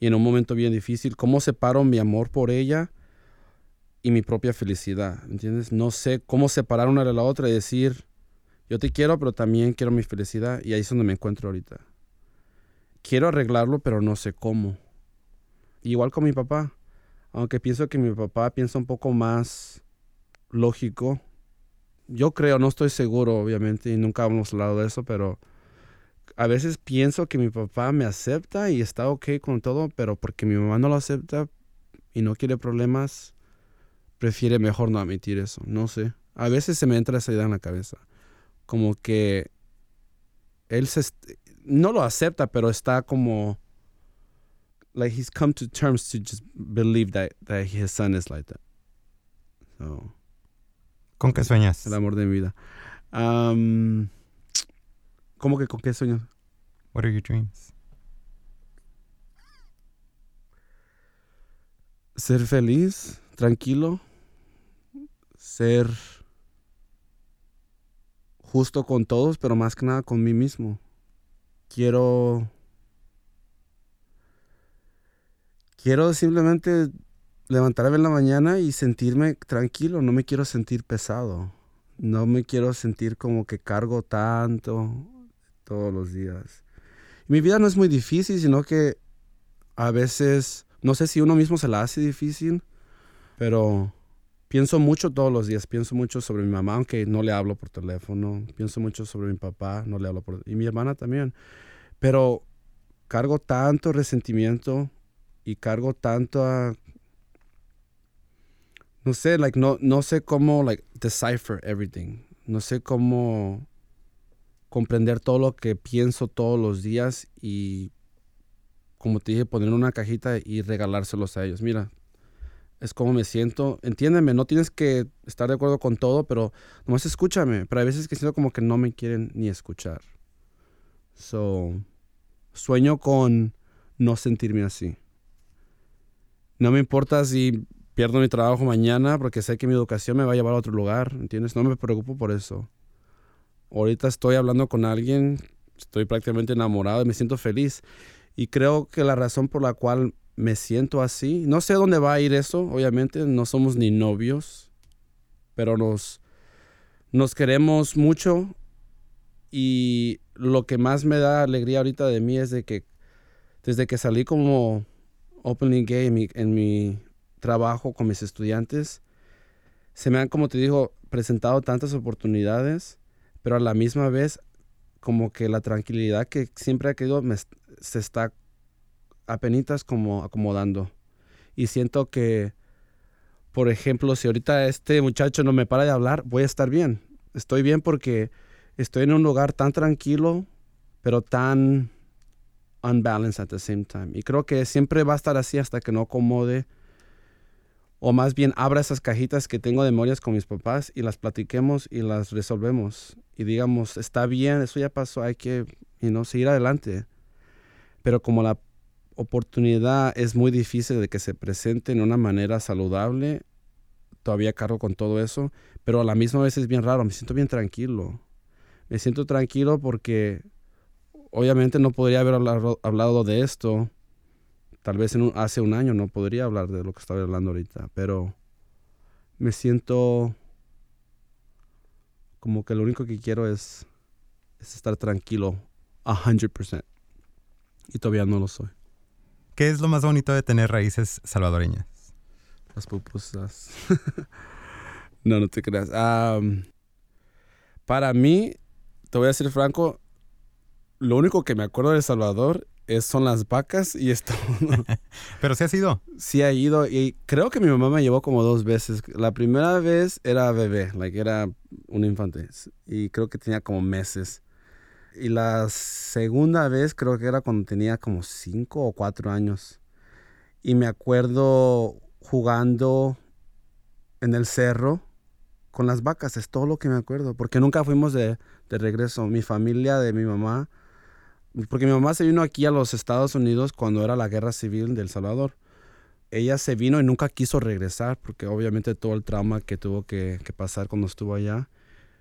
[0.00, 1.16] y en un momento bien difícil.
[1.16, 2.90] ¿Cómo separo mi amor por ella
[4.02, 5.22] y mi propia felicidad?
[5.30, 5.72] ¿Entiendes?
[5.72, 8.07] No sé cómo separar una de la otra y decir,
[8.68, 10.60] yo te quiero, pero también quiero mi felicidad.
[10.64, 11.80] Y ahí es donde me encuentro ahorita.
[13.02, 14.76] Quiero arreglarlo, pero no sé cómo.
[15.82, 16.72] Igual con mi papá.
[17.32, 19.82] Aunque pienso que mi papá piensa un poco más
[20.50, 21.20] lógico.
[22.08, 25.38] Yo creo, no estoy seguro, obviamente, y nunca hemos hablado de eso, pero
[26.36, 30.46] a veces pienso que mi papá me acepta y está ok con todo, pero porque
[30.46, 31.48] mi mamá no lo acepta
[32.14, 33.34] y no quiere problemas,
[34.18, 35.62] prefiere mejor no admitir eso.
[35.66, 36.14] No sé.
[36.34, 37.98] A veces se me entra esa idea en la cabeza.
[38.68, 39.50] Como que
[40.68, 41.00] él se
[41.64, 43.58] no lo acepta, pero está como
[44.92, 48.60] like he's come to terms to just believe that, that his son is like that.
[49.78, 50.12] So,
[51.16, 51.86] ¿Con qué sueñas?
[51.86, 52.54] El amor de mi vida.
[53.10, 54.10] Um,
[55.38, 56.20] ¿Cómo que con qué sueños?
[56.92, 57.72] What are your dreams?
[62.16, 63.98] Ser feliz, tranquilo,
[65.38, 65.88] ser
[68.52, 70.78] justo con todos, pero más que nada con mí mismo.
[71.68, 72.50] Quiero
[75.82, 76.90] quiero simplemente
[77.48, 81.52] levantarme en la mañana y sentirme tranquilo, no me quiero sentir pesado.
[81.98, 84.88] No me quiero sentir como que cargo tanto
[85.64, 86.62] todos los días.
[87.26, 88.96] mi vida no es muy difícil, sino que
[89.76, 92.62] a veces, no sé si uno mismo se la hace difícil,
[93.36, 93.92] pero
[94.48, 95.66] pienso mucho todos los días.
[95.66, 98.44] Pienso mucho sobre mi mamá, aunque no le hablo por teléfono.
[98.56, 100.42] Pienso mucho sobre mi papá, no le hablo por...
[100.46, 101.34] Y mi hermana también.
[101.98, 102.42] Pero
[103.06, 104.90] cargo tanto resentimiento
[105.44, 106.44] y cargo tanto.
[109.04, 112.24] No sé, like, no, no sé cómo, like, decipher everything.
[112.46, 113.66] No sé cómo
[114.68, 117.92] comprender todo lo que pienso todos los días y,
[118.98, 121.62] como te dije, poner una cajita y regalárselos a ellos.
[121.62, 121.90] Mira,
[122.80, 123.78] es como me siento.
[123.82, 126.52] Entiéndeme, no tienes que estar de acuerdo con todo, pero
[126.86, 127.66] nomás escúchame.
[127.66, 130.00] Pero hay veces que siento como que no me quieren ni escuchar.
[131.14, 131.72] So,
[132.52, 133.54] sueño con
[133.96, 134.96] no sentirme así.
[136.58, 140.32] No me importa si pierdo mi trabajo mañana porque sé que mi educación me va
[140.32, 141.56] a llevar a otro lugar, ¿entiendes?
[141.56, 142.68] No me preocupo por eso
[143.70, 145.38] ahorita estoy hablando con alguien,
[145.76, 147.82] estoy prácticamente enamorado y me siento feliz.
[148.36, 152.14] Y creo que la razón por la cual me siento así, no sé dónde va
[152.14, 154.70] a ir eso, obviamente, no somos ni novios,
[155.56, 156.20] pero nos,
[157.10, 158.54] nos queremos mucho
[159.50, 162.84] y lo que más me da alegría ahorita de mí es de que
[163.64, 164.86] desde que salí como
[165.42, 166.98] opening gay en mi,
[167.40, 169.02] trabajo con mis estudiantes,
[169.94, 172.98] se me han, como te digo, presentado tantas oportunidades
[173.42, 174.40] pero a la misma vez
[175.00, 177.22] como que la tranquilidad que siempre ha querido
[177.80, 178.32] se está
[179.28, 180.90] apenas como acomodando.
[181.54, 182.52] Y siento que,
[183.52, 187.00] por ejemplo, si ahorita este muchacho no me para de hablar, voy a estar bien.
[187.34, 188.30] Estoy bien porque
[188.76, 190.46] estoy en un lugar tan tranquilo,
[191.02, 191.90] pero tan
[192.82, 194.10] unbalanced at the same time.
[194.14, 196.66] Y creo que siempre va a estar así hasta que no acomode
[198.00, 201.18] o más bien abra esas cajitas que tengo de memorias con mis papás y las
[201.18, 205.64] platiquemos y las resolvemos y digamos, está bien, eso ya pasó, hay que
[206.00, 207.06] you seguir adelante.
[208.02, 208.58] Pero como la
[209.18, 213.42] oportunidad es muy difícil de que se presente en una manera saludable,
[214.22, 215.52] todavía cargo con todo eso,
[215.82, 218.20] pero a la misma vez es bien raro, me siento bien tranquilo.
[218.88, 220.42] me siento tranquilo porque
[221.32, 223.90] obviamente no podría haber hablado, de esto.
[224.82, 228.34] Tal vez hace un año no podría hablar de lo que estoy hablando ahorita, pero
[229.38, 230.34] me siento
[232.38, 233.84] como que lo único que quiero es,
[234.60, 235.56] es estar tranquilo
[236.04, 236.84] a 100%.
[237.92, 238.77] Y todavía no lo soy.
[239.58, 241.84] ¿Qué es lo más bonito de tener raíces salvadoreñas?
[242.76, 243.70] Las pupusas.
[245.24, 245.90] no, no te creas.
[247.84, 248.54] para mí,
[249.10, 250.00] te voy a decir franco,
[251.00, 254.32] lo único que me acuerdo de El Salvador es, son las vacas y esto.
[255.40, 256.02] Pero sí has ido.
[256.18, 259.02] Sí ha ido y creo que mi mamá me llevó como dos veces.
[259.08, 261.50] La primera vez era bebé, like era
[261.88, 262.48] un infante
[262.86, 264.40] y creo que tenía como meses.
[265.20, 269.80] Y la segunda vez creo que era cuando tenía como cinco o cuatro años.
[270.62, 273.16] Y me acuerdo jugando
[274.20, 275.00] en el cerro
[275.70, 278.38] con las vacas, es todo lo que me acuerdo, porque nunca fuimos de,
[278.68, 279.26] de regreso.
[279.26, 280.68] Mi familia de mi mamá
[281.66, 284.94] porque mi mamá se vino aquí a los Estados Unidos cuando era la guerra civil
[284.94, 285.56] del Salvador.
[286.30, 290.38] Ella se vino y nunca quiso regresar porque obviamente todo el trauma que tuvo que,
[290.56, 291.68] pasar cuando estuvo allá.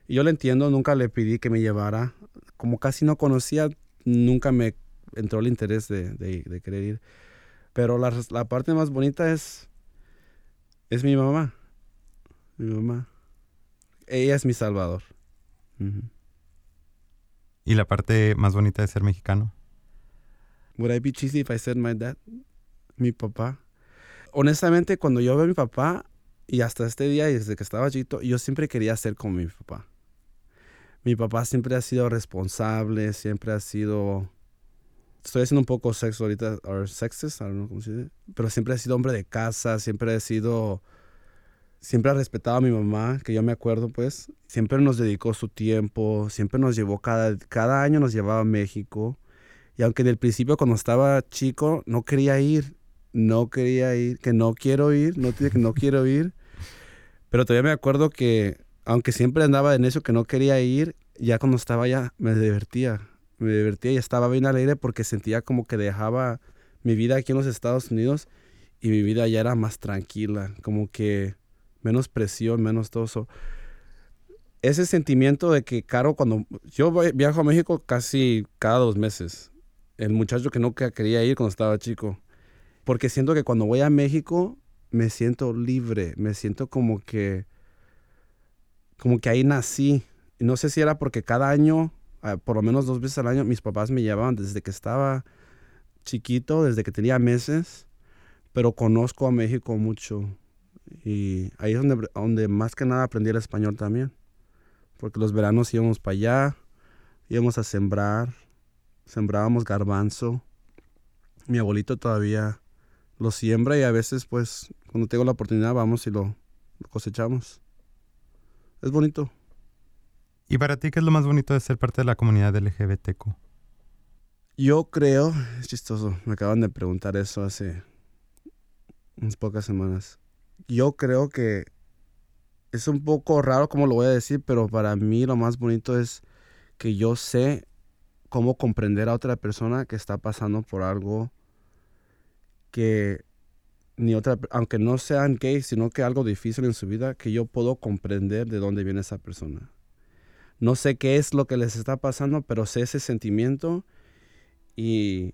[0.08, 2.14] Y yo le entiendo, nunca le pedí que me llevara.
[2.56, 3.70] Como casi no conocía,
[4.06, 4.76] nunca me
[5.16, 7.02] entró el interés de, de, querer ir.
[7.74, 9.70] Pero la, la, parte más bonita es,
[10.90, 11.54] es mi mamá.
[12.58, 13.08] Mi mamá.
[14.08, 15.04] Ella es mi salvador.
[17.66, 19.54] ¿Y la parte más bonita de ser mexicano?
[20.78, 22.18] Would I be cheesy if I said my dad?
[22.96, 23.60] Mi papá.
[24.32, 26.06] Honestamente, cuando yo veo a mi papá,
[26.48, 29.86] y hasta este día, desde que estaba chiquito, yo siempre quería ser como mi papá.
[31.04, 34.30] Mi papá siempre ha sido responsable, siempre ha sido...
[35.24, 38.12] Estoy haciendo un poco sexo ahorita, o don't know cómo se dice.
[38.34, 40.82] Pero siempre ha sido hombre de casa, siempre ha sido
[41.80, 45.48] siempre ha respetado a mi mamá, que yo me acuerdo pues, siempre nos dedicó su
[45.48, 49.18] tiempo, siempre nos llevó, cada, cada año nos llevaba a México.
[49.78, 52.76] Y aunque en el principio cuando estaba chico no quería ir,
[53.14, 56.34] no quería ir, que no quiero ir, no que no quiero ir,
[57.30, 58.58] pero todavía me acuerdo que
[58.88, 63.02] aunque siempre andaba en eso que no quería ir, ya cuando estaba allá me divertía,
[63.38, 66.40] me divertía y estaba bien alegre porque sentía como que dejaba
[66.84, 68.30] mi vida aquí en los Estados Unidos
[68.80, 71.36] y mi vida ya era más tranquila, como que
[71.82, 73.28] menos presión, menos todo eso.
[74.62, 79.52] Ese sentimiento de que, Caro, cuando yo viajo a México casi cada dos meses,
[79.98, 82.22] el muchacho que no quería ir cuando estaba chico,
[82.86, 84.58] porque siento que cuando voy a México
[84.92, 87.48] me siento libre, me siento como que,
[89.00, 90.04] como que ahí nací.
[90.40, 91.92] No sé si era porque cada año,
[92.22, 95.26] ah, por lo menos dos veces al año, mis papás me llevaban desde que estaba
[96.04, 97.86] chiquito, desde que tenía meses,
[98.54, 100.24] pero conozco a México mucho.
[101.04, 104.12] Y ahí es donde, donde más que nada aprendí el español también.
[104.98, 106.58] Porque los veranos íbamos para allá,
[107.30, 108.34] íbamos a sembrar,
[109.06, 110.42] sembrábamos garbanzo.
[111.48, 112.62] Mi abuelito todavía
[113.20, 116.36] lo siembra y a veces pues cuando tengo la oportunidad vamos y lo,
[116.90, 117.62] cosechamos.
[118.82, 119.30] Es bonito.
[120.48, 123.36] ¿Y para ti qué es lo más bonito de ser parte de la comunidad LGBTQ?
[124.58, 127.84] Yo creo, es chistoso, me acaban de preguntar eso hace
[129.18, 130.20] unas pocas semanas
[130.68, 131.66] yo creo que
[132.72, 136.00] es un poco raro como lo voy a decir, pero para mí lo más bonito
[136.00, 136.22] es
[136.78, 137.68] que yo sé
[138.30, 141.32] cómo comprender a otra persona que está pasando por algo
[142.72, 143.22] que
[143.98, 147.46] ni otra, aunque no sean gays, sino que algo difícil en su vida, que yo
[147.46, 149.72] puedo comprender de dónde viene esa persona.
[150.60, 153.86] No sé qué es lo que les está pasando, pero sé ese sentimiento
[154.76, 155.34] y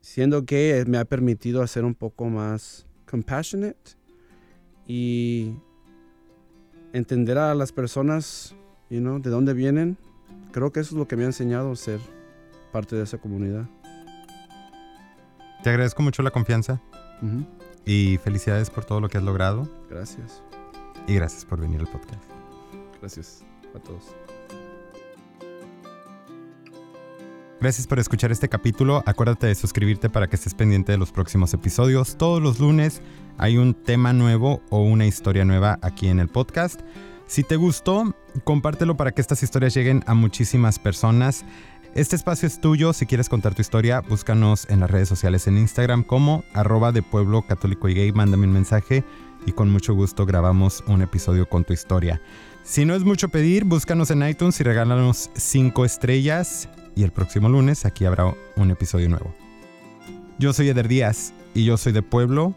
[0.00, 3.96] siendo gay me ha permitido hacer un poco más compassionate
[4.86, 5.54] y
[6.92, 8.54] entender a las personas,
[8.90, 9.96] you know, de dónde vienen.
[10.50, 12.00] Creo que eso es lo que me ha enseñado ser
[12.72, 13.68] parte de esa comunidad.
[15.62, 16.82] Te agradezco mucho la confianza
[17.84, 19.68] y felicidades por todo lo que has logrado.
[19.90, 20.42] Gracias.
[21.06, 22.22] Y gracias por venir al podcast.
[23.00, 24.14] Gracias a todos.
[27.60, 29.04] Gracias por escuchar este capítulo.
[29.06, 32.16] Acuérdate de suscribirte para que estés pendiente de los próximos episodios.
[32.16, 33.02] Todos los lunes
[33.38, 36.80] hay un tema nuevo o una historia nueva aquí en el podcast.
[37.26, 41.44] Si te gustó, compártelo para que estas historias lleguen a muchísimas personas.
[41.94, 42.94] Este espacio es tuyo.
[42.94, 47.02] Si quieres contar tu historia, búscanos en las redes sociales en Instagram como arroba de
[47.02, 48.12] pueblo católico y gay.
[48.12, 49.04] Mándame un mensaje
[49.44, 52.22] y con mucho gusto grabamos un episodio con tu historia.
[52.62, 56.66] Si no es mucho pedir, búscanos en iTunes y regálanos 5 estrellas
[56.96, 59.34] y el próximo lunes aquí habrá un episodio nuevo.
[60.38, 62.54] Yo soy Eder Díaz y yo soy de pueblo,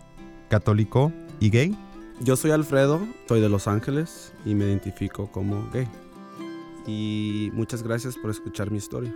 [0.48, 1.12] católico
[1.42, 1.78] y gay.
[2.22, 5.90] Yo soy Alfredo, soy de Los Ángeles y me identifico como gay.
[6.88, 9.14] Y muchas gracias por escuchar mi historia.